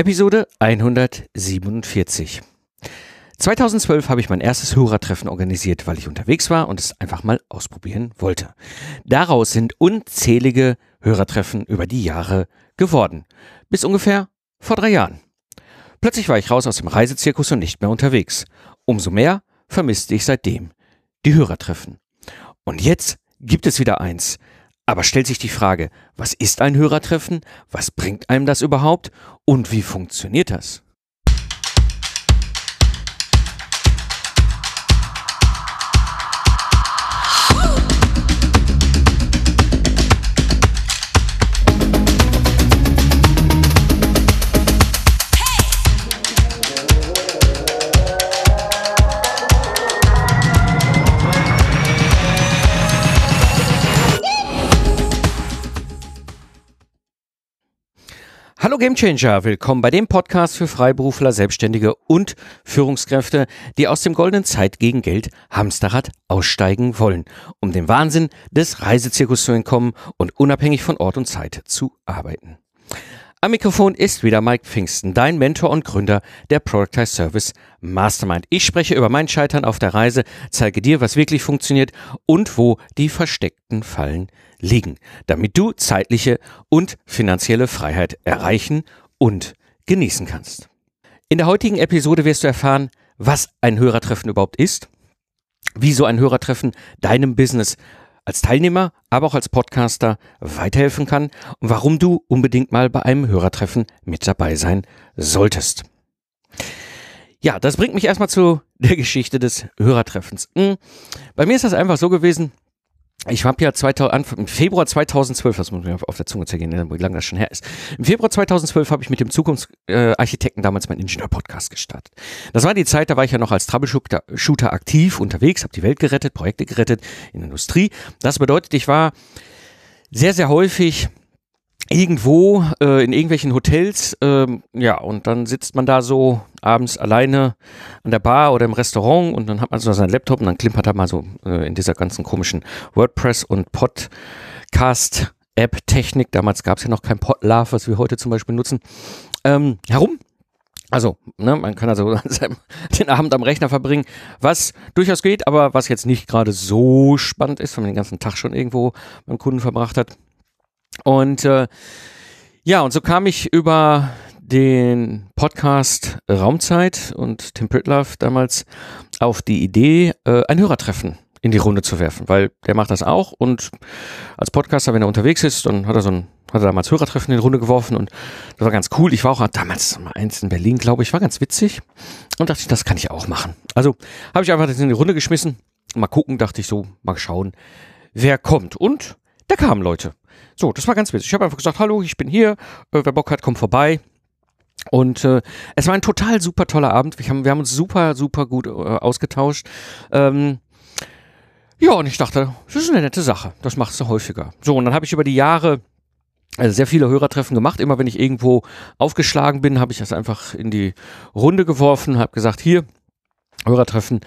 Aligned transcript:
Episode 0.00 0.46
147. 0.60 2.40
2012 3.36 4.08
habe 4.08 4.20
ich 4.20 4.28
mein 4.28 4.40
erstes 4.40 4.76
Hörertreffen 4.76 5.28
organisiert, 5.28 5.88
weil 5.88 5.98
ich 5.98 6.06
unterwegs 6.06 6.50
war 6.50 6.68
und 6.68 6.78
es 6.78 6.94
einfach 7.00 7.24
mal 7.24 7.40
ausprobieren 7.48 8.12
wollte. 8.16 8.54
Daraus 9.04 9.50
sind 9.50 9.72
unzählige 9.78 10.76
Hörertreffen 11.00 11.64
über 11.64 11.88
die 11.88 12.04
Jahre 12.04 12.46
geworden. 12.76 13.24
Bis 13.70 13.82
ungefähr 13.82 14.28
vor 14.60 14.76
drei 14.76 14.90
Jahren. 14.90 15.18
Plötzlich 16.00 16.28
war 16.28 16.38
ich 16.38 16.52
raus 16.52 16.68
aus 16.68 16.76
dem 16.76 16.86
Reisezirkus 16.86 17.50
und 17.50 17.58
nicht 17.58 17.80
mehr 17.80 17.90
unterwegs. 17.90 18.44
Umso 18.84 19.10
mehr 19.10 19.42
vermisste 19.66 20.14
ich 20.14 20.24
seitdem 20.24 20.70
die 21.26 21.34
Hörertreffen. 21.34 21.98
Und 22.62 22.80
jetzt 22.80 23.16
gibt 23.40 23.66
es 23.66 23.80
wieder 23.80 24.00
eins. 24.00 24.38
Aber 24.88 25.04
stellt 25.04 25.26
sich 25.26 25.38
die 25.38 25.50
Frage, 25.50 25.90
was 26.16 26.32
ist 26.32 26.62
ein 26.62 26.74
Hörertreffen? 26.74 27.42
Was 27.70 27.90
bringt 27.90 28.30
einem 28.30 28.46
das 28.46 28.62
überhaupt? 28.62 29.10
Und 29.44 29.70
wie 29.70 29.82
funktioniert 29.82 30.50
das? 30.50 30.82
Hallo 58.78 58.94
Gamechanger, 58.94 59.42
willkommen 59.42 59.80
bei 59.80 59.90
dem 59.90 60.06
Podcast 60.06 60.56
für 60.56 60.68
Freiberufler, 60.68 61.32
Selbstständige 61.32 61.96
und 62.06 62.36
Führungskräfte, 62.62 63.48
die 63.76 63.88
aus 63.88 64.02
dem 64.02 64.14
goldenen 64.14 64.44
Zeit 64.44 64.78
gegen 64.78 65.02
Geld 65.02 65.30
Hamsterrad 65.50 66.12
aussteigen 66.28 66.96
wollen, 67.00 67.24
um 67.58 67.72
dem 67.72 67.88
Wahnsinn 67.88 68.28
des 68.52 68.80
Reisezirkus 68.80 69.42
zu 69.42 69.50
entkommen 69.50 69.94
und 70.16 70.30
unabhängig 70.38 70.84
von 70.84 70.96
Ort 70.96 71.16
und 71.16 71.26
Zeit 71.26 71.60
zu 71.64 71.96
arbeiten. 72.06 72.58
Am 73.40 73.52
Mikrofon 73.52 73.94
ist 73.94 74.24
wieder 74.24 74.40
Mike 74.40 74.64
Pfingsten, 74.64 75.14
dein 75.14 75.38
Mentor 75.38 75.70
und 75.70 75.84
Gründer 75.84 76.22
der 76.50 76.58
Productize 76.58 77.06
Service 77.14 77.52
Mastermind. 77.80 78.46
Ich 78.48 78.66
spreche 78.66 78.96
über 78.96 79.08
mein 79.08 79.28
Scheitern 79.28 79.64
auf 79.64 79.78
der 79.78 79.94
Reise, 79.94 80.24
zeige 80.50 80.82
dir, 80.82 81.00
was 81.00 81.14
wirklich 81.14 81.44
funktioniert 81.44 81.92
und 82.26 82.58
wo 82.58 82.78
die 82.96 83.08
versteckten 83.08 83.84
Fallen 83.84 84.26
liegen, 84.58 84.96
damit 85.26 85.56
du 85.56 85.70
zeitliche 85.70 86.40
und 86.68 86.96
finanzielle 87.06 87.68
Freiheit 87.68 88.18
erreichen 88.24 88.82
und 89.18 89.54
genießen 89.86 90.26
kannst. 90.26 90.68
In 91.28 91.38
der 91.38 91.46
heutigen 91.46 91.78
Episode 91.78 92.24
wirst 92.24 92.42
du 92.42 92.48
erfahren, 92.48 92.90
was 93.18 93.50
ein 93.60 93.78
Hörertreffen 93.78 94.30
überhaupt 94.30 94.56
ist, 94.56 94.88
wie 95.76 95.92
so 95.92 96.06
ein 96.06 96.18
Hörertreffen 96.18 96.72
deinem 97.00 97.36
Business 97.36 97.76
als 98.28 98.42
Teilnehmer, 98.42 98.92
aber 99.08 99.26
auch 99.26 99.34
als 99.34 99.48
Podcaster 99.48 100.18
weiterhelfen 100.38 101.06
kann 101.06 101.30
und 101.60 101.70
warum 101.70 101.98
du 101.98 102.22
unbedingt 102.28 102.72
mal 102.72 102.90
bei 102.90 103.00
einem 103.02 103.26
Hörertreffen 103.26 103.86
mit 104.04 104.26
dabei 104.26 104.54
sein 104.54 104.82
solltest. 105.16 105.84
Ja, 107.40 107.58
das 107.58 107.78
bringt 107.78 107.94
mich 107.94 108.04
erstmal 108.04 108.28
zu 108.28 108.60
der 108.76 108.96
Geschichte 108.96 109.38
des 109.38 109.64
Hörertreffens. 109.78 110.50
Hm, 110.54 110.76
bei 111.36 111.46
mir 111.46 111.56
ist 111.56 111.64
das 111.64 111.72
einfach 111.72 111.96
so 111.96 112.10
gewesen, 112.10 112.52
ich 113.26 113.44
habe 113.44 113.62
ja 113.64 113.72
2000, 113.72 114.38
im 114.38 114.46
Februar 114.46 114.86
2012, 114.86 115.56
das 115.56 115.72
muss 115.72 115.84
mir 115.84 115.96
auf 116.06 116.16
der 116.16 116.26
Zunge 116.26 116.46
zergehen, 116.46 116.70
ne, 116.70 116.88
wie 116.88 116.98
lange 116.98 117.16
das 117.16 117.24
schon 117.24 117.38
her 117.38 117.50
ist. 117.50 117.64
Im 117.98 118.04
Februar 118.04 118.30
2012 118.30 118.90
habe 118.90 119.02
ich 119.02 119.10
mit 119.10 119.18
dem 119.18 119.30
Zukunftsarchitekten 119.30 120.62
damals 120.62 120.88
meinen 120.88 121.00
Ingenieur-Podcast 121.00 121.70
gestartet. 121.70 122.14
Das 122.52 122.64
war 122.64 122.74
die 122.74 122.84
Zeit, 122.84 123.10
da 123.10 123.16
war 123.16 123.24
ich 123.24 123.32
ja 123.32 123.38
noch 123.38 123.50
als 123.50 123.66
Troubleshooter 123.66 124.72
aktiv 124.72 125.18
unterwegs, 125.18 125.64
habe 125.64 125.72
die 125.72 125.82
Welt 125.82 125.98
gerettet, 125.98 126.32
Projekte 126.32 126.64
gerettet 126.64 127.02
in 127.32 127.40
der 127.40 127.46
Industrie. 127.46 127.90
Das 128.20 128.38
bedeutet, 128.38 128.72
ich 128.74 128.86
war 128.86 129.12
sehr, 130.10 130.32
sehr 130.32 130.48
häufig 130.48 131.08
irgendwo 131.90 132.64
äh, 132.82 133.04
in 133.04 133.12
irgendwelchen 133.12 133.54
Hotels, 133.54 134.16
ähm, 134.20 134.62
ja, 134.72 134.98
und 134.98 135.26
dann 135.26 135.46
sitzt 135.46 135.74
man 135.74 135.86
da 135.86 136.02
so 136.02 136.42
abends 136.60 136.98
alleine 136.98 137.56
an 138.02 138.10
der 138.10 138.18
Bar 138.18 138.52
oder 138.52 138.64
im 138.64 138.72
Restaurant 138.72 139.34
und 139.34 139.48
dann 139.48 139.60
hat 139.60 139.70
man 139.70 139.80
so 139.80 139.92
seinen 139.92 140.10
Laptop 140.10 140.40
und 140.40 140.46
dann 140.46 140.58
klimpert 140.58 140.86
er 140.86 140.94
mal 140.94 141.08
so 141.08 141.24
äh, 141.46 141.66
in 141.66 141.74
dieser 141.74 141.94
ganzen 141.94 142.24
komischen 142.24 142.64
WordPress 142.94 143.44
und 143.44 143.72
Podcast 143.72 145.32
App-Technik, 145.58 146.30
damals 146.30 146.62
gab 146.62 146.78
es 146.78 146.84
ja 146.84 146.90
noch 146.90 147.02
kein 147.02 147.18
Podlove, 147.18 147.72
was 147.72 147.88
wir 147.88 147.98
heute 147.98 148.16
zum 148.16 148.30
Beispiel 148.30 148.54
nutzen, 148.54 148.80
ähm, 149.44 149.78
herum. 149.88 150.18
Also, 150.90 151.18
ne, 151.36 151.54
man 151.56 151.74
kann 151.74 151.88
also 151.88 152.18
den 152.98 153.08
Abend 153.08 153.34
am 153.34 153.42
Rechner 153.42 153.68
verbringen, 153.68 154.04
was 154.40 154.72
durchaus 154.94 155.22
geht, 155.22 155.46
aber 155.46 155.74
was 155.74 155.88
jetzt 155.88 156.06
nicht 156.06 156.28
gerade 156.28 156.52
so 156.52 157.18
spannend 157.18 157.60
ist, 157.60 157.76
wenn 157.76 157.82
man 157.82 157.90
den 157.90 157.96
ganzen 157.96 158.20
Tag 158.20 158.38
schon 158.38 158.54
irgendwo 158.54 158.92
beim 159.26 159.36
Kunden 159.36 159.60
verbracht 159.60 159.98
hat. 159.98 160.16
Und 161.04 161.44
äh, 161.44 161.66
ja, 162.64 162.82
und 162.82 162.92
so 162.92 163.00
kam 163.00 163.26
ich 163.26 163.52
über 163.52 164.10
den 164.40 165.26
Podcast 165.36 166.18
Raumzeit 166.30 167.12
und 167.14 167.54
Tim 167.54 167.68
Pritlove 167.68 168.16
damals 168.18 168.64
auf 169.20 169.42
die 169.42 169.62
Idee, 169.62 170.14
äh, 170.24 170.42
ein 170.48 170.58
Hörertreffen 170.58 171.18
in 171.40 171.50
die 171.50 171.58
Runde 171.58 171.82
zu 171.82 171.98
werfen, 171.98 172.28
weil 172.28 172.50
der 172.66 172.74
macht 172.74 172.90
das 172.90 173.02
auch 173.02 173.32
und 173.32 173.70
als 174.36 174.50
Podcaster, 174.50 174.94
wenn 174.94 175.02
er 175.02 175.08
unterwegs 175.08 175.44
ist, 175.44 175.66
dann 175.66 175.86
hat 175.86 175.94
er 175.96 176.02
so 176.02 176.10
ein, 176.10 176.26
hat 176.52 176.62
er 176.62 176.66
damals 176.66 176.90
Hörertreffen 176.90 177.32
in 177.32 177.38
die 177.38 177.42
Runde 177.42 177.58
geworfen 177.58 177.96
und 177.96 178.10
das 178.56 178.64
war 178.64 178.72
ganz 178.72 178.88
cool. 178.98 179.12
Ich 179.12 179.22
war 179.24 179.32
auch 179.32 179.46
damals 179.48 179.98
mal 179.98 180.12
eins 180.14 180.42
in 180.42 180.48
Berlin, 180.48 180.78
glaube 180.78 181.02
ich, 181.02 181.12
war 181.12 181.20
ganz 181.20 181.40
witzig 181.40 181.80
und 182.38 182.50
dachte, 182.50 182.66
das 182.68 182.84
kann 182.84 182.96
ich 182.96 183.10
auch 183.10 183.28
machen. 183.28 183.54
Also 183.74 183.96
habe 184.34 184.44
ich 184.44 184.52
einfach 184.52 184.66
das 184.66 184.80
in 184.80 184.88
die 184.88 184.94
Runde 184.94 185.14
geschmissen. 185.14 185.58
Mal 185.94 186.06
gucken, 186.06 186.38
dachte 186.38 186.60
ich 186.60 186.66
so, 186.66 186.86
mal 187.02 187.16
schauen, 187.16 187.52
wer 188.12 188.38
kommt. 188.38 188.76
Und 188.76 189.16
da 189.46 189.56
kamen 189.56 189.82
Leute. 189.82 190.12
So, 190.56 190.72
das 190.72 190.86
war 190.88 190.94
ganz 190.94 191.12
witzig. 191.12 191.28
Ich 191.28 191.34
habe 191.34 191.44
einfach 191.44 191.56
gesagt, 191.56 191.78
hallo, 191.78 192.02
ich 192.02 192.16
bin 192.16 192.28
hier, 192.28 192.52
äh, 192.92 193.02
wer 193.04 193.12
Bock 193.12 193.30
hat, 193.30 193.42
kommt 193.42 193.58
vorbei. 193.58 194.00
Und 194.90 195.24
äh, 195.24 195.42
es 195.76 195.86
war 195.86 195.94
ein 195.94 196.02
total 196.02 196.40
super 196.40 196.66
toller 196.66 196.92
Abend. 196.92 197.18
Wir 197.18 197.28
haben, 197.28 197.44
wir 197.44 197.50
haben 197.50 197.58
uns 197.58 197.70
super, 197.70 198.14
super 198.14 198.46
gut 198.46 198.66
äh, 198.66 198.70
ausgetauscht. 198.70 199.68
Ähm, 200.12 200.58
ja, 201.78 201.92
und 201.92 202.06
ich 202.06 202.16
dachte, 202.16 202.54
das 202.66 202.76
ist 202.76 202.90
eine 202.90 203.02
nette 203.02 203.22
Sache. 203.22 203.52
Das 203.62 203.76
machst 203.76 204.00
du 204.00 204.08
häufiger. 204.08 204.52
So, 204.62 204.76
und 204.76 204.84
dann 204.84 204.94
habe 204.94 205.04
ich 205.04 205.12
über 205.12 205.24
die 205.24 205.34
Jahre 205.34 205.80
also 206.56 206.74
sehr 206.74 206.86
viele 206.86 207.08
Hörertreffen 207.08 207.54
gemacht. 207.54 207.80
Immer 207.80 207.98
wenn 207.98 208.06
ich 208.06 208.18
irgendwo 208.18 208.62
aufgeschlagen 208.98 209.60
bin, 209.60 209.78
habe 209.78 209.92
ich 209.92 209.98
das 209.98 210.12
einfach 210.12 210.54
in 210.54 210.70
die 210.70 210.94
Runde 211.34 211.64
geworfen, 211.64 212.18
habe 212.18 212.32
gesagt, 212.32 212.60
hier, 212.60 212.84
Hörertreffen, 213.64 214.20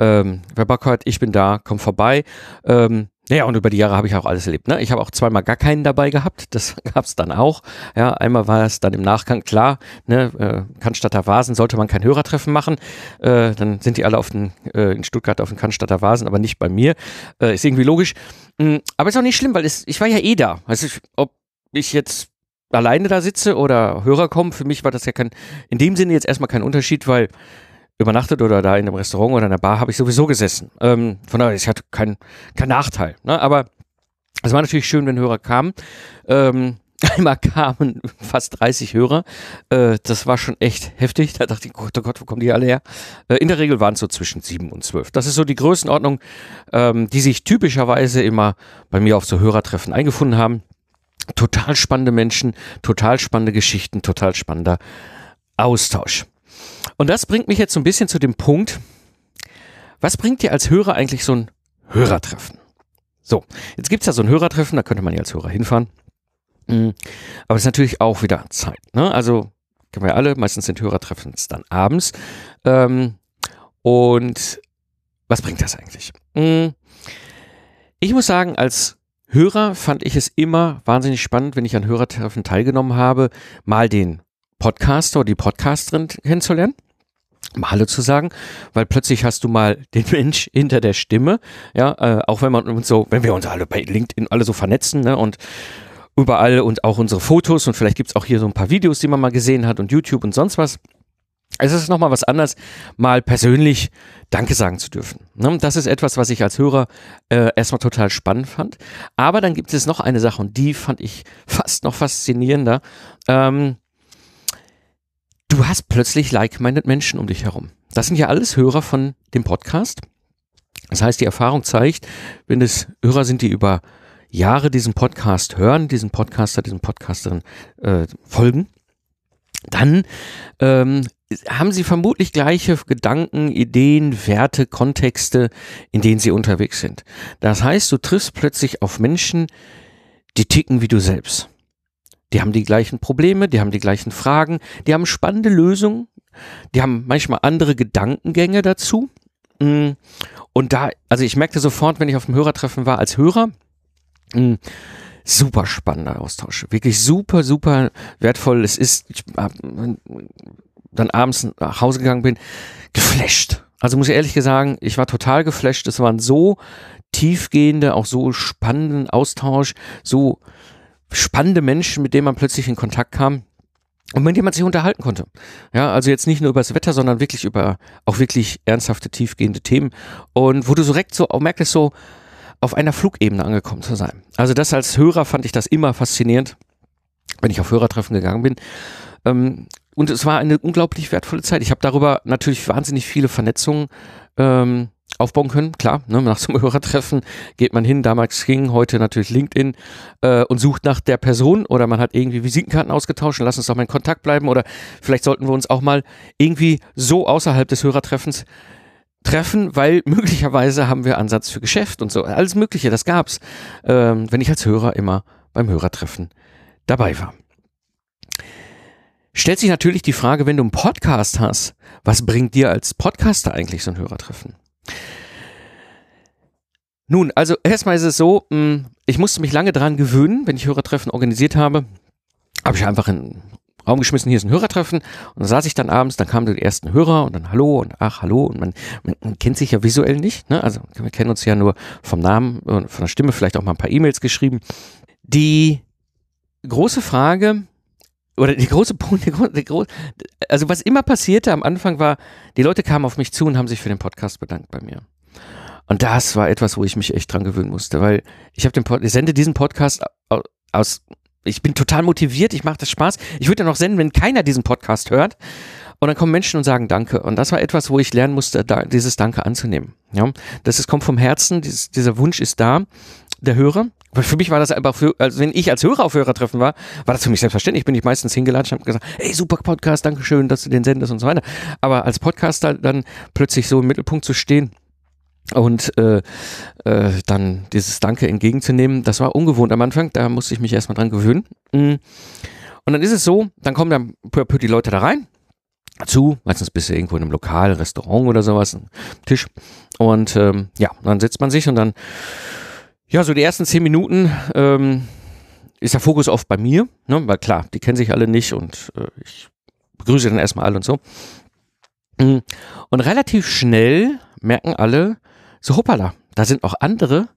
ähm, 0.00 0.42
wer 0.54 0.64
Bock 0.64 0.86
hat, 0.86 1.02
ich 1.04 1.20
bin 1.20 1.32
da, 1.32 1.60
komm 1.62 1.78
vorbei. 1.78 2.24
Ähm, 2.64 3.08
ja, 3.28 3.44
und 3.44 3.56
über 3.56 3.68
die 3.68 3.76
Jahre 3.76 3.96
habe 3.96 4.06
ich 4.06 4.14
auch 4.14 4.24
alles 4.24 4.46
erlebt. 4.46 4.68
Ne? 4.68 4.80
Ich 4.80 4.90
habe 4.90 5.00
auch 5.02 5.10
zweimal 5.10 5.42
gar 5.42 5.56
keinen 5.56 5.84
dabei 5.84 6.10
gehabt. 6.10 6.54
Das 6.54 6.76
gab 6.94 7.04
es 7.04 7.14
dann 7.14 7.30
auch. 7.30 7.62
Ja, 7.94 8.14
einmal 8.14 8.48
war 8.48 8.64
es 8.64 8.80
dann 8.80 8.94
im 8.94 9.02
Nachgang 9.02 9.42
klar, 9.42 9.78
ne, 10.06 10.32
äh, 10.38 10.80
Cannstatter 10.80 11.26
Vasen 11.26 11.54
sollte 11.54 11.76
man 11.76 11.88
kein 11.88 12.02
Hörertreffen 12.04 12.52
machen. 12.52 12.76
Äh, 13.18 13.54
dann 13.54 13.80
sind 13.80 13.96
die 13.98 14.04
alle 14.04 14.18
auf 14.18 14.30
den, 14.30 14.52
äh, 14.74 14.92
in 14.92 15.04
Stuttgart 15.04 15.40
auf 15.40 15.50
den 15.50 15.58
Cannstatter 15.58 16.00
Vasen, 16.00 16.26
aber 16.26 16.38
nicht 16.38 16.58
bei 16.58 16.68
mir. 16.68 16.94
Äh, 17.40 17.54
ist 17.54 17.64
irgendwie 17.64 17.84
logisch. 17.84 18.14
Mhm, 18.58 18.80
aber 18.96 19.10
ist 19.10 19.16
auch 19.16 19.22
nicht 19.22 19.36
schlimm, 19.36 19.54
weil 19.54 19.64
es, 19.64 19.84
ich 19.86 20.00
war 20.00 20.08
ja 20.08 20.18
eh 20.18 20.34
da. 20.34 20.60
Also 20.66 20.86
ich, 20.86 20.98
ob 21.16 21.32
ich 21.72 21.92
jetzt 21.92 22.30
alleine 22.70 23.08
da 23.08 23.20
sitze 23.20 23.56
oder 23.56 24.04
Hörer 24.04 24.28
kommen, 24.28 24.52
für 24.52 24.64
mich 24.64 24.84
war 24.84 24.90
das 24.90 25.04
ja 25.04 25.12
kein, 25.12 25.30
in 25.68 25.78
dem 25.78 25.96
Sinne 25.96 26.12
jetzt 26.12 26.26
erstmal 26.26 26.48
kein 26.48 26.62
Unterschied, 26.62 27.06
weil 27.06 27.28
übernachtet 27.98 28.42
oder 28.42 28.62
da 28.62 28.76
in 28.76 28.86
einem 28.86 28.94
Restaurant 28.94 29.32
oder 29.32 29.46
in 29.46 29.52
einer 29.52 29.58
Bar 29.58 29.80
habe 29.80 29.90
ich 29.90 29.96
sowieso 29.96 30.26
gesessen. 30.26 30.70
Ähm, 30.80 31.18
von 31.28 31.40
daher, 31.40 31.54
ich 31.54 31.68
hatte 31.68 31.82
keinen 31.90 32.16
kein 32.56 32.68
Nachteil. 32.68 33.16
Ne? 33.24 33.40
Aber 33.40 33.66
es 34.42 34.52
war 34.52 34.62
natürlich 34.62 34.88
schön, 34.88 35.06
wenn 35.06 35.18
Hörer 35.18 35.38
kamen. 35.38 35.72
Ähm, 36.26 36.76
einmal 37.16 37.36
kamen 37.36 38.00
fast 38.18 38.60
30 38.60 38.94
Hörer. 38.94 39.24
Äh, 39.70 39.98
das 40.02 40.26
war 40.26 40.38
schon 40.38 40.56
echt 40.60 40.92
heftig. 40.96 41.32
Da 41.32 41.46
dachte 41.46 41.68
ich, 41.68 41.72
Gott, 41.72 41.96
oh 41.98 42.02
Gott 42.02 42.20
wo 42.20 42.24
kommen 42.24 42.40
die 42.40 42.52
alle 42.52 42.66
her? 42.66 42.82
Äh, 43.28 43.36
in 43.36 43.48
der 43.48 43.58
Regel 43.58 43.80
waren 43.80 43.94
es 43.94 44.00
so 44.00 44.06
zwischen 44.06 44.42
7 44.42 44.70
und 44.70 44.84
12. 44.84 45.10
Das 45.10 45.26
ist 45.26 45.34
so 45.34 45.44
die 45.44 45.54
Größenordnung, 45.54 46.20
ähm, 46.72 47.08
die 47.10 47.20
sich 47.20 47.44
typischerweise 47.44 48.22
immer 48.22 48.54
bei 48.90 49.00
mir 49.00 49.16
auf 49.16 49.24
so 49.24 49.38
Hörertreffen 49.40 49.92
eingefunden 49.92 50.38
haben. 50.38 50.62
Total 51.34 51.76
spannende 51.76 52.10
Menschen, 52.10 52.54
total 52.82 53.18
spannende 53.18 53.52
Geschichten, 53.52 54.02
total 54.02 54.34
spannender 54.34 54.78
Austausch. 55.56 56.26
Und 56.96 57.08
das 57.08 57.26
bringt 57.26 57.48
mich 57.48 57.58
jetzt 57.58 57.72
so 57.72 57.80
ein 57.80 57.84
bisschen 57.84 58.08
zu 58.08 58.18
dem 58.18 58.34
Punkt, 58.34 58.80
was 60.00 60.16
bringt 60.16 60.42
dir 60.42 60.52
als 60.52 60.70
Hörer 60.70 60.94
eigentlich 60.94 61.24
so 61.24 61.34
ein 61.34 61.50
Hörertreffen? 61.88 62.58
So, 63.22 63.44
jetzt 63.76 63.90
gibt's 63.90 64.06
ja 64.06 64.12
so 64.12 64.22
ein 64.22 64.28
Hörertreffen, 64.28 64.76
da 64.76 64.82
könnte 64.82 65.02
man 65.02 65.12
ja 65.12 65.20
als 65.20 65.34
Hörer 65.34 65.50
hinfahren. 65.50 65.88
Mm, 66.66 66.90
aber 67.46 67.56
es 67.56 67.62
ist 67.62 67.66
natürlich 67.66 68.00
auch 68.00 68.22
wieder 68.22 68.44
Zeit. 68.50 68.78
Ne? 68.94 69.12
Also, 69.12 69.50
kennen 69.92 70.06
wir 70.06 70.10
ja 70.10 70.14
alle, 70.14 70.34
meistens 70.36 70.66
sind 70.66 70.80
Hörertreffen 70.80 71.34
dann 71.48 71.64
abends. 71.68 72.12
Ähm, 72.64 73.14
und 73.82 74.60
was 75.28 75.42
bringt 75.42 75.60
das 75.60 75.76
eigentlich? 75.76 76.12
Mm, 76.34 76.68
ich 78.00 78.12
muss 78.12 78.26
sagen, 78.26 78.56
als 78.56 78.98
Hörer 79.26 79.74
fand 79.74 80.06
ich 80.06 80.16
es 80.16 80.28
immer 80.28 80.80
wahnsinnig 80.84 81.20
spannend, 81.20 81.54
wenn 81.56 81.66
ich 81.66 81.76
an 81.76 81.84
Hörertreffen 81.84 82.44
teilgenommen 82.44 82.94
habe, 82.94 83.28
mal 83.64 83.88
den 83.88 84.22
Podcaster 84.58 85.20
oder 85.20 85.26
die 85.26 85.34
Podcasterin 85.34 86.08
kennenzulernen 86.08 86.74
mal 87.56 87.70
Hallo 87.70 87.86
zu 87.86 88.02
sagen, 88.02 88.30
weil 88.72 88.86
plötzlich 88.86 89.24
hast 89.24 89.44
du 89.44 89.48
mal 89.48 89.78
den 89.94 90.04
Mensch 90.10 90.48
hinter 90.52 90.80
der 90.80 90.92
Stimme, 90.92 91.40
ja, 91.74 91.92
äh, 91.98 92.22
auch 92.26 92.42
wenn 92.42 92.52
man 92.52 92.68
uns 92.68 92.88
so, 92.88 93.06
wenn 93.10 93.22
wir 93.22 93.34
uns 93.34 93.46
alle 93.46 93.66
bei 93.66 93.80
LinkedIn 93.80 94.28
alle 94.30 94.44
so 94.44 94.52
vernetzen, 94.52 95.00
ne, 95.00 95.16
und 95.16 95.36
überall 96.16 96.60
und 96.60 96.84
auch 96.84 96.98
unsere 96.98 97.20
Fotos 97.20 97.66
und 97.66 97.74
vielleicht 97.74 97.96
gibt's 97.96 98.16
auch 98.16 98.24
hier 98.24 98.40
so 98.40 98.46
ein 98.46 98.52
paar 98.52 98.70
Videos, 98.70 98.98
die 98.98 99.08
man 99.08 99.20
mal 99.20 99.30
gesehen 99.30 99.66
hat 99.66 99.80
und 99.80 99.92
YouTube 99.92 100.24
und 100.24 100.34
sonst 100.34 100.58
was. 100.58 100.78
Es 101.58 101.72
ist 101.72 101.88
nochmal 101.88 102.10
was 102.10 102.24
anderes, 102.24 102.56
mal 102.96 103.22
persönlich 103.22 103.88
Danke 104.28 104.54
sagen 104.54 104.78
zu 104.78 104.90
dürfen. 104.90 105.20
Ne? 105.34 105.56
Das 105.58 105.76
ist 105.76 105.86
etwas, 105.86 106.18
was 106.18 106.28
ich 106.28 106.42
als 106.42 106.58
Hörer 106.58 106.88
äh, 107.30 107.48
erstmal 107.56 107.78
total 107.78 108.10
spannend 108.10 108.48
fand. 108.48 108.76
Aber 109.16 109.40
dann 109.40 109.54
gibt 109.54 109.72
es 109.72 109.86
noch 109.86 110.00
eine 110.00 110.20
Sache 110.20 110.42
und 110.42 110.58
die 110.58 110.74
fand 110.74 111.00
ich 111.00 111.24
fast 111.46 111.84
noch 111.84 111.94
faszinierender. 111.94 112.82
Ähm, 113.28 113.76
du 115.48 115.66
hast 115.66 115.88
plötzlich 115.88 116.30
like-minded 116.30 116.86
Menschen 116.86 117.18
um 117.18 117.26
dich 117.26 117.44
herum. 117.44 117.70
Das 117.92 118.06
sind 118.06 118.16
ja 118.16 118.28
alles 118.28 118.56
Hörer 118.56 118.82
von 118.82 119.14
dem 119.34 119.44
Podcast. 119.44 120.02
Das 120.90 121.02
heißt, 121.02 121.20
die 121.20 121.24
Erfahrung 121.24 121.64
zeigt, 121.64 122.06
wenn 122.46 122.62
es 122.62 122.86
Hörer 123.02 123.24
sind, 123.24 123.42
die 123.42 123.48
über 123.48 123.80
Jahre 124.30 124.70
diesen 124.70 124.94
Podcast 124.94 125.56
hören, 125.56 125.88
diesen 125.88 126.10
Podcaster, 126.10 126.62
diesen 126.62 126.80
Podcasterin 126.80 127.42
äh, 127.82 128.06
folgen, 128.24 128.68
dann 129.70 130.04
ähm, 130.60 131.06
haben 131.48 131.72
sie 131.72 131.84
vermutlich 131.84 132.32
gleiche 132.32 132.76
Gedanken, 132.86 133.50
Ideen, 133.50 134.26
Werte, 134.26 134.66
Kontexte, 134.66 135.50
in 135.90 136.00
denen 136.00 136.20
sie 136.20 136.30
unterwegs 136.30 136.80
sind. 136.80 137.04
Das 137.40 137.62
heißt, 137.62 137.90
du 137.90 137.98
triffst 137.98 138.34
plötzlich 138.34 138.82
auf 138.82 138.98
Menschen, 138.98 139.46
die 140.36 140.46
ticken 140.46 140.80
wie 140.80 140.88
du 140.88 141.00
selbst. 141.00 141.48
Die 142.32 142.40
haben 142.40 142.52
die 142.52 142.64
gleichen 142.64 142.98
Probleme, 142.98 143.48
die 143.48 143.60
haben 143.60 143.70
die 143.70 143.80
gleichen 143.80 144.10
Fragen, 144.10 144.58
die 144.86 144.94
haben 144.94 145.06
spannende 145.06 145.48
Lösungen, 145.48 146.08
die 146.74 146.82
haben 146.82 147.04
manchmal 147.06 147.40
andere 147.42 147.74
Gedankengänge 147.74 148.62
dazu. 148.62 149.08
Mm. 149.60 149.90
Und 150.52 150.72
da, 150.72 150.90
also 151.08 151.24
ich 151.24 151.36
merkte 151.36 151.60
sofort, 151.60 152.00
wenn 152.00 152.08
ich 152.08 152.16
auf 152.16 152.26
dem 152.26 152.34
Hörertreffen 152.34 152.84
war 152.84 152.98
als 152.98 153.16
Hörer, 153.16 153.50
mm, 154.34 154.54
super 155.24 155.66
spannender 155.66 156.20
Austausch. 156.20 156.66
Wirklich 156.70 157.00
super, 157.00 157.42
super 157.42 157.90
wertvoll. 158.18 158.64
Es 158.64 158.76
ist, 158.76 159.06
ich 159.08 159.24
dann 160.90 161.10
abends 161.10 161.48
nach 161.60 161.80
Hause 161.80 161.98
gegangen 161.98 162.22
bin, 162.22 162.38
geflasht. 162.92 163.62
Also 163.80 163.96
muss 163.96 164.08
ich 164.08 164.14
ehrlich 164.14 164.32
sagen, 164.34 164.76
ich 164.80 164.98
war 164.98 165.06
total 165.06 165.44
geflasht. 165.44 165.86
Es 165.86 166.00
waren 166.00 166.18
so 166.18 166.56
tiefgehende, 167.12 167.94
auch 167.94 168.06
so 168.06 168.32
spannenden 168.32 169.08
Austausch, 169.08 169.74
so 170.02 170.40
spannende 171.12 171.62
Menschen, 171.62 172.02
mit 172.02 172.14
denen 172.14 172.24
man 172.24 172.34
plötzlich 172.34 172.68
in 172.68 172.76
Kontakt 172.76 173.12
kam 173.12 173.42
und 174.14 174.22
mit 174.22 174.36
denen 174.36 174.44
man 174.44 174.52
sich 174.52 174.62
unterhalten 174.62 175.02
konnte. 175.02 175.24
Ja, 175.72 175.92
also 175.92 176.10
jetzt 176.10 176.26
nicht 176.26 176.40
nur 176.40 176.50
über 176.50 176.60
das 176.60 176.74
Wetter, 176.74 176.92
sondern 176.92 177.20
wirklich 177.20 177.44
über 177.44 177.78
auch 178.04 178.18
wirklich 178.18 178.60
ernsthafte, 178.64 179.10
tiefgehende 179.10 179.60
Themen 179.60 179.90
und 180.32 180.68
wo 180.68 180.74
du 180.74 180.82
so 180.82 180.92
direkt 180.92 181.14
so 181.14 181.28
auch 181.28 181.40
merkst, 181.40 181.70
so 181.70 181.92
auf 182.60 182.74
einer 182.74 182.92
Flugebene 182.92 183.44
angekommen 183.44 183.82
zu 183.82 183.94
sein. 183.94 184.22
Also 184.36 184.54
das 184.54 184.74
als 184.74 184.96
Hörer 184.98 185.24
fand 185.24 185.44
ich 185.44 185.52
das 185.52 185.66
immer 185.66 185.94
faszinierend, 185.94 186.56
wenn 187.40 187.50
ich 187.50 187.60
auf 187.60 187.70
Hörertreffen 187.70 188.14
gegangen 188.14 188.42
bin. 188.42 188.56
Ähm, 189.24 189.68
und 189.94 190.10
es 190.10 190.24
war 190.26 190.38
eine 190.38 190.58
unglaublich 190.58 191.10
wertvolle 191.12 191.42
Zeit. 191.42 191.62
Ich 191.62 191.70
habe 191.70 191.80
darüber 191.80 192.20
natürlich 192.24 192.66
wahnsinnig 192.68 193.06
viele 193.06 193.28
Vernetzungen 193.28 193.88
ähm, 194.36 194.88
aufbauen 195.18 195.48
können. 195.48 195.72
Klar, 195.72 196.02
ne, 196.06 196.22
nach 196.22 196.38
so 196.38 196.52
einem 196.52 196.62
Hörertreffen 196.62 197.20
geht 197.56 197.74
man 197.74 197.84
hin, 197.84 198.02
damals 198.02 198.44
ging, 198.46 198.72
heute 198.72 198.98
natürlich 198.98 199.30
LinkedIn 199.30 199.74
äh, 200.22 200.44
und 200.44 200.58
sucht 200.58 200.84
nach 200.84 201.00
der 201.00 201.16
Person 201.16 201.66
oder 201.66 201.86
man 201.86 202.00
hat 202.00 202.14
irgendwie 202.14 202.44
Visitenkarten 202.44 202.90
ausgetauscht 202.90 203.40
und 203.40 203.46
lass 203.46 203.58
uns 203.58 203.66
doch 203.66 203.74
mal 203.74 203.82
in 203.82 203.88
Kontakt 203.88 204.22
bleiben 204.22 204.48
oder 204.48 204.64
vielleicht 205.02 205.24
sollten 205.24 205.46
wir 205.46 205.52
uns 205.52 205.68
auch 205.68 205.80
mal 205.80 206.02
irgendwie 206.38 206.80
so 206.94 207.26
außerhalb 207.26 207.68
des 207.68 207.84
Hörertreffens 207.84 208.44
treffen, 209.24 209.74
weil 209.74 210.02
möglicherweise 210.06 210.88
haben 210.88 211.04
wir 211.04 211.18
Ansatz 211.18 211.50
für 211.50 211.60
Geschäft 211.60 212.00
und 212.02 212.12
so. 212.12 212.24
Alles 212.24 212.54
Mögliche, 212.54 212.90
das 212.90 213.04
gab's, 213.04 213.40
ähm, 213.84 214.30
wenn 214.30 214.40
ich 214.40 214.48
als 214.48 214.64
Hörer 214.64 214.96
immer 214.96 215.24
beim 215.52 215.68
Hörertreffen 215.68 216.30
dabei 216.86 217.18
war. 217.18 217.34
Stellt 219.34 219.60
sich 219.60 219.68
natürlich 219.68 220.02
die 220.02 220.12
Frage, 220.12 220.46
wenn 220.46 220.56
du 220.56 220.64
einen 220.64 220.72
Podcast 220.72 221.38
hast, 221.38 221.74
was 222.02 222.26
bringt 222.26 222.54
dir 222.54 222.70
als 222.70 222.94
Podcaster 222.94 223.54
eigentlich 223.54 223.84
so 223.84 223.92
ein 223.92 223.96
Hörertreffen? 223.96 224.54
Nun, 227.08 227.32
also 227.34 227.56
erstmal 227.64 227.96
ist 227.96 228.02
es 228.02 228.16
so, 228.16 228.46
hm, 228.50 228.86
ich 229.06 229.18
musste 229.18 229.40
mich 229.40 229.52
lange 229.52 229.72
dran 229.72 229.96
gewöhnen, 229.96 230.46
wenn 230.46 230.56
ich 230.56 230.66
Hörertreffen 230.66 231.10
organisiert 231.10 231.56
habe, 231.56 231.86
habe 232.64 232.76
ich 232.76 232.86
einfach 232.86 233.08
in 233.08 233.30
den 233.30 233.42
Raum 233.86 233.98
geschmissen, 233.98 234.28
hier 234.28 234.36
ist 234.36 234.44
ein 234.44 234.50
Hörertreffen 234.50 234.98
und 234.98 235.38
dann 235.38 235.48
saß 235.48 235.64
ich 235.64 235.72
dann 235.72 235.88
abends, 235.88 236.16
dann 236.16 236.26
kamen 236.26 236.54
die 236.54 236.60
ersten 236.60 236.92
Hörer 236.92 237.24
und 237.24 237.34
dann 237.34 237.50
Hallo 237.50 237.78
und 237.80 237.94
ach, 237.98 238.20
Hallo 238.20 238.44
und 238.44 238.60
man, 238.60 238.74
man, 239.02 239.14
man 239.22 239.38
kennt 239.38 239.56
sich 239.56 239.70
ja 239.70 239.82
visuell 239.82 240.16
nicht, 240.16 240.50
ne? 240.50 240.62
also 240.62 240.80
wir 240.94 241.10
kennen 241.10 241.30
uns 241.30 241.46
ja 241.46 241.54
nur 241.54 241.74
vom 242.02 242.20
Namen 242.20 242.58
und 242.60 242.90
von 242.90 243.04
der 243.04 243.08
Stimme, 243.08 243.32
vielleicht 243.32 243.56
auch 243.56 243.62
mal 243.62 243.70
ein 243.72 243.78
paar 243.78 243.90
E-Mails 243.90 244.20
geschrieben. 244.20 244.60
Die 245.22 245.80
große 246.68 247.00
Frage, 247.00 247.62
oder 248.38 248.54
die 248.54 248.66
große 248.66 248.94
die 248.94 249.64
große, 249.64 249.88
also 250.48 250.68
was 250.68 250.80
immer 250.80 251.02
passierte 251.02 251.52
am 251.52 251.62
Anfang 251.62 251.98
war, 251.98 252.16
die 252.56 252.62
Leute 252.62 252.82
kamen 252.82 253.04
auf 253.04 253.18
mich 253.18 253.32
zu 253.32 253.46
und 253.46 253.58
haben 253.58 253.68
sich 253.68 253.80
für 253.80 253.88
den 253.88 253.98
Podcast 253.98 254.40
bedankt 254.40 254.70
bei 254.70 254.80
mir. 254.80 255.02
Und 255.86 256.02
das 256.02 256.36
war 256.36 256.48
etwas, 256.50 256.76
wo 256.76 256.84
ich 256.84 256.96
mich 256.96 257.14
echt 257.14 257.32
dran 257.32 257.44
gewöhnen 257.44 257.70
musste, 257.70 258.00
weil 258.00 258.22
ich 258.52 258.64
habe 258.64 258.72
den 258.72 258.84
Pod 258.84 259.02
ich 259.02 259.12
sende 259.12 259.32
diesen 259.32 259.54
Podcast 259.54 260.02
aus, 260.72 261.02
ich 261.44 261.62
bin 261.62 261.74
total 261.74 262.02
motiviert, 262.02 262.52
ich 262.52 262.64
mache 262.64 262.78
das 262.78 262.90
Spaß. 262.90 263.16
Ich 263.40 263.48
würde 263.48 263.62
ja 263.62 263.68
noch 263.68 263.76
senden, 263.76 263.98
wenn 263.98 264.12
keiner 264.12 264.42
diesen 264.42 264.62
Podcast 264.62 265.10
hört. 265.10 265.36
Und 266.00 266.06
dann 266.06 266.16
kommen 266.16 266.30
Menschen 266.30 266.58
und 266.58 266.64
sagen 266.64 266.86
Danke. 266.86 267.22
Und 267.22 267.36
das 267.36 267.50
war 267.50 267.60
etwas, 267.60 267.90
wo 267.90 267.98
ich 267.98 268.14
lernen 268.14 268.34
musste, 268.34 268.64
da, 268.64 268.84
dieses 268.84 269.16
Danke 269.16 269.44
anzunehmen. 269.44 269.94
Ja, 270.12 270.30
das 270.62 270.78
ist, 270.78 270.86
kommt 270.86 271.02
vom 271.02 271.18
Herzen, 271.18 271.60
dieses, 271.60 271.90
dieser 271.90 272.18
Wunsch 272.18 272.40
ist 272.40 272.60
da, 272.60 272.82
der 273.40 273.54
Hörer. 273.54 273.88
Weil 274.12 274.22
für 274.22 274.36
mich 274.36 274.50
war 274.50 274.58
das 274.58 274.72
einfach, 274.72 274.94
für, 274.94 275.14
also 275.18 275.38
wenn 275.40 275.50
ich 275.52 275.70
als 275.70 275.82
Hörer 275.82 276.04
auf 276.04 276.14
Hörertreffen 276.14 276.60
war, 276.60 276.74
war 277.04 277.14
das 277.14 277.22
für 277.22 277.30
mich 277.30 277.40
selbstverständlich. 277.40 277.84
Bin 277.84 277.94
ich 277.94 278.04
meistens 278.04 278.34
hingeladen 278.34 278.66
und 278.66 278.80
habe 278.80 278.84
gesagt, 278.84 279.04
hey, 279.18 279.32
super 279.32 279.56
Podcast, 279.56 280.04
Dankeschön, 280.04 280.48
dass 280.48 280.62
du 280.62 280.70
den 280.70 280.84
sendest 280.84 281.12
und 281.12 281.18
so 281.18 281.26
weiter. 281.26 281.42
Aber 281.80 282.04
als 282.04 282.18
Podcaster 282.18 282.74
dann 282.74 283.04
plötzlich 283.34 283.68
so 283.68 283.80
im 283.80 283.86
Mittelpunkt 283.86 284.24
zu 284.24 284.34
stehen, 284.34 284.70
und 285.54 285.96
äh, 285.96 286.20
äh, 286.84 287.12
dann 287.26 287.66
dieses 287.72 288.00
Danke 288.00 288.28
entgegenzunehmen, 288.28 289.02
das 289.02 289.20
war 289.20 289.34
ungewohnt 289.34 289.72
am 289.72 289.80
Anfang, 289.80 290.10
da 290.12 290.28
musste 290.28 290.54
ich 290.54 290.60
mich 290.60 290.72
erstmal 290.72 290.94
dran 290.94 291.10
gewöhnen. 291.10 291.44
Mm. 291.72 291.94
Und 292.84 292.92
dann 292.92 293.02
ist 293.02 293.12
es 293.12 293.24
so, 293.24 293.48
dann 293.56 293.74
kommen 293.74 293.90
dann 293.90 294.14
peu, 294.30 294.44
peu 294.44 294.58
die 294.58 294.66
Leute 294.66 294.90
da 294.90 294.98
rein, 294.98 295.26
zu, 296.06 296.38
meistens 296.44 296.70
bist 296.70 296.88
du 296.88 296.94
irgendwo 296.94 297.16
in 297.16 297.22
einem 297.22 297.32
Lokal, 297.32 297.72
Restaurant 297.72 298.26
oder 298.26 298.42
sowas, 298.42 298.78
Tisch. 299.26 299.46
Und 299.98 300.36
ähm, 300.36 300.68
ja, 300.78 300.90
dann 301.02 301.20
setzt 301.20 301.40
man 301.40 301.50
sich 301.50 301.68
und 301.68 301.74
dann, 301.74 301.92
ja, 303.08 303.24
so 303.24 303.34
die 303.34 303.42
ersten 303.42 303.64
zehn 303.64 303.82
Minuten 303.82 304.30
ähm, 304.54 305.08
ist 305.80 305.94
der 305.94 306.00
Fokus 306.00 306.28
oft 306.28 306.48
bei 306.48 306.56
mir, 306.56 306.88
ne? 307.06 307.26
weil 307.26 307.38
klar, 307.38 307.66
die 307.72 307.80
kennen 307.80 307.96
sich 307.96 308.12
alle 308.12 308.26
nicht 308.26 308.52
und 308.52 308.92
äh, 308.96 309.06
ich 309.24 309.48
begrüße 309.96 310.28
dann 310.28 310.38
erstmal 310.38 310.66
alle 310.66 310.76
und 310.76 310.84
so. 310.84 310.98
Mm. 312.20 312.38
Und 312.90 313.00
relativ 313.00 313.48
schnell 313.48 314.18
merken 314.40 314.74
alle, 314.74 315.18
so 315.60 315.76
hoppala, 315.76 316.14
da 316.34 316.44
sind 316.44 316.62
auch 316.64 316.74
andere 316.80 317.28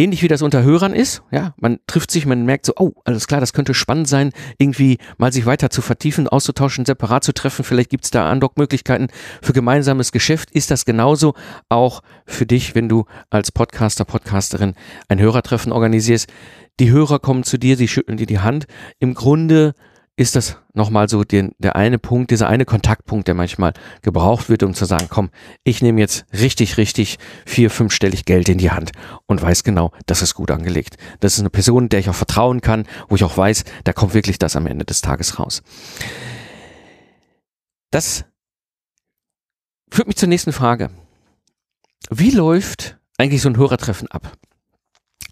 ähnlich 0.00 0.22
wie 0.22 0.28
das 0.28 0.40
unter 0.40 0.62
Hörern 0.62 0.94
ist, 0.94 1.22
ja, 1.30 1.54
man 1.60 1.78
trifft 1.86 2.10
sich, 2.10 2.24
man 2.24 2.46
merkt 2.46 2.64
so, 2.64 2.72
oh, 2.78 2.92
alles 3.04 3.26
klar, 3.26 3.40
das 3.40 3.52
könnte 3.52 3.74
spannend 3.74 4.08
sein, 4.08 4.32
irgendwie 4.58 4.98
mal 5.18 5.32
sich 5.32 5.44
weiter 5.44 5.68
zu 5.68 5.82
vertiefen, 5.82 6.26
auszutauschen, 6.26 6.86
separat 6.86 7.22
zu 7.22 7.34
treffen, 7.34 7.64
vielleicht 7.64 7.90
gibt's 7.90 8.10
da 8.10 8.30
Andockmöglichkeiten 8.30 9.08
für 9.42 9.52
gemeinsames 9.52 10.10
Geschäft. 10.10 10.50
Ist 10.52 10.70
das 10.70 10.86
genauso 10.86 11.34
auch 11.68 12.00
für 12.24 12.46
dich, 12.46 12.74
wenn 12.74 12.88
du 12.88 13.04
als 13.28 13.52
Podcaster, 13.52 14.04
Podcasterin 14.06 14.74
ein 15.08 15.20
Hörertreffen 15.20 15.70
organisierst? 15.70 16.28
Die 16.80 16.90
Hörer 16.90 17.18
kommen 17.18 17.44
zu 17.44 17.58
dir, 17.58 17.76
sie 17.76 17.88
schütteln 17.88 18.16
dir 18.16 18.26
die 18.26 18.38
Hand. 18.38 18.66
Im 19.00 19.12
Grunde 19.12 19.74
ist 20.20 20.36
das 20.36 20.58
nochmal 20.74 21.08
so 21.08 21.24
den, 21.24 21.52
der 21.58 21.76
eine 21.76 21.98
Punkt, 21.98 22.30
dieser 22.30 22.46
eine 22.46 22.66
Kontaktpunkt, 22.66 23.26
der 23.26 23.34
manchmal 23.34 23.72
gebraucht 24.02 24.50
wird, 24.50 24.62
um 24.62 24.74
zu 24.74 24.84
sagen, 24.84 25.06
komm, 25.08 25.30
ich 25.64 25.80
nehme 25.80 25.98
jetzt 25.98 26.26
richtig, 26.34 26.76
richtig 26.76 27.18
vier, 27.46 27.70
fünfstellig 27.70 28.26
Geld 28.26 28.50
in 28.50 28.58
die 28.58 28.70
Hand 28.70 28.92
und 29.24 29.40
weiß 29.40 29.64
genau, 29.64 29.92
das 30.04 30.20
ist 30.20 30.34
gut 30.34 30.50
angelegt. 30.50 30.98
Das 31.20 31.32
ist 31.32 31.40
eine 31.40 31.48
Person, 31.48 31.88
der 31.88 32.00
ich 32.00 32.10
auch 32.10 32.14
vertrauen 32.14 32.60
kann, 32.60 32.86
wo 33.08 33.14
ich 33.14 33.24
auch 33.24 33.34
weiß, 33.34 33.64
da 33.84 33.94
kommt 33.94 34.12
wirklich 34.12 34.38
das 34.38 34.56
am 34.56 34.66
Ende 34.66 34.84
des 34.84 35.00
Tages 35.00 35.38
raus. 35.38 35.62
Das 37.90 38.26
führt 39.90 40.06
mich 40.06 40.18
zur 40.18 40.28
nächsten 40.28 40.52
Frage. 40.52 40.90
Wie 42.10 42.30
läuft 42.30 42.98
eigentlich 43.16 43.40
so 43.40 43.48
ein 43.48 43.56
Hörertreffen 43.56 44.08
ab? 44.08 44.36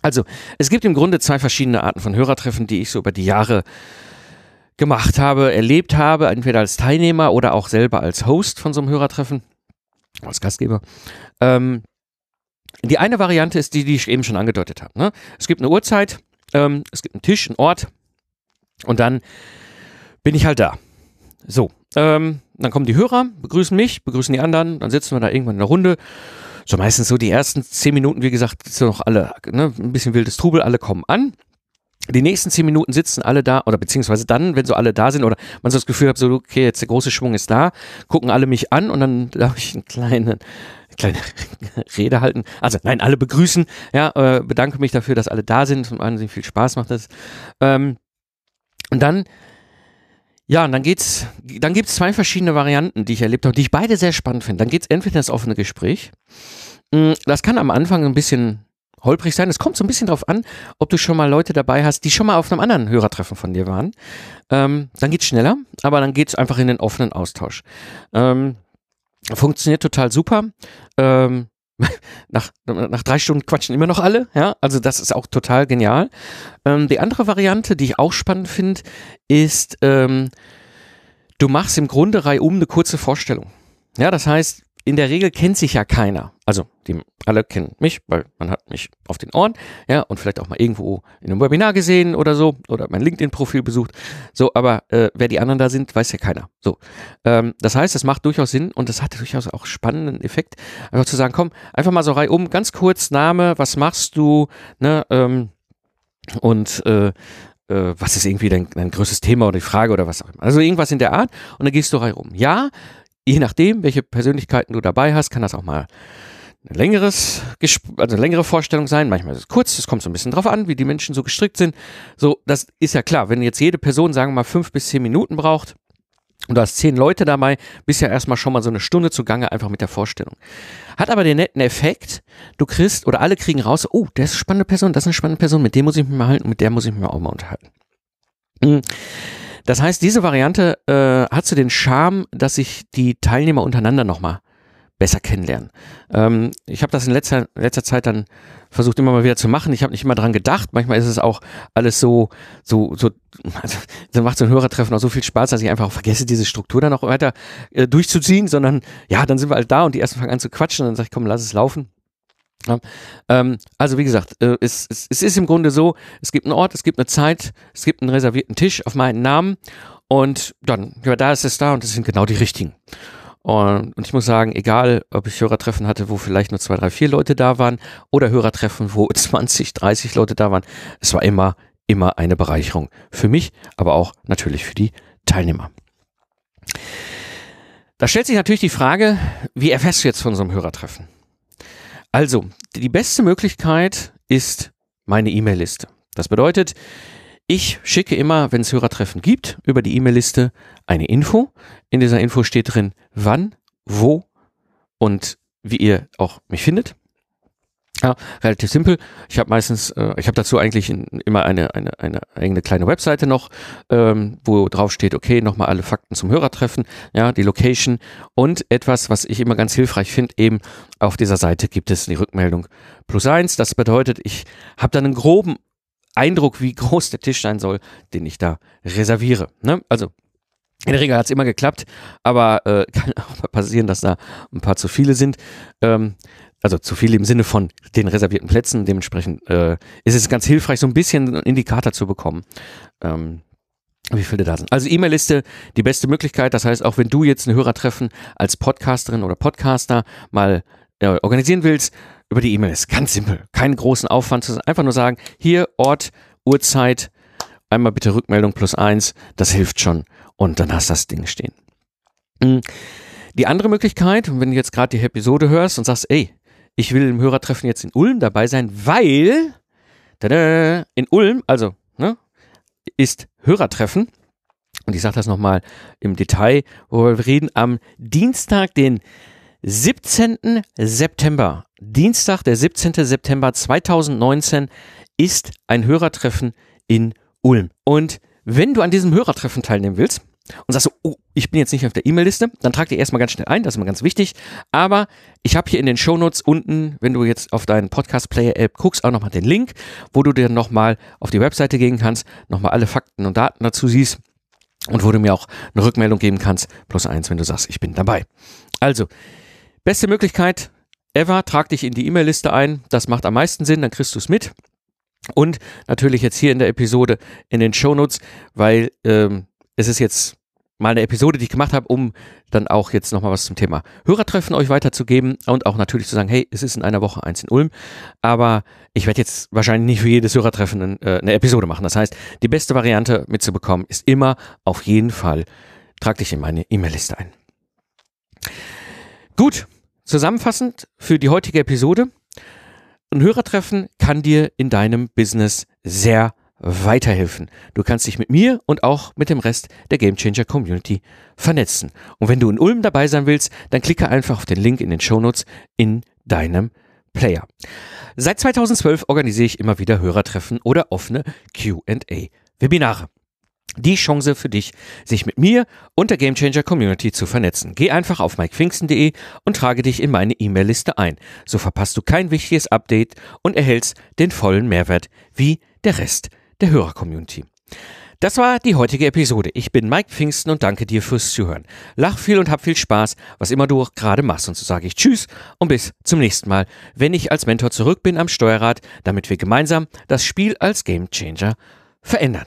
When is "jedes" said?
330.09-330.35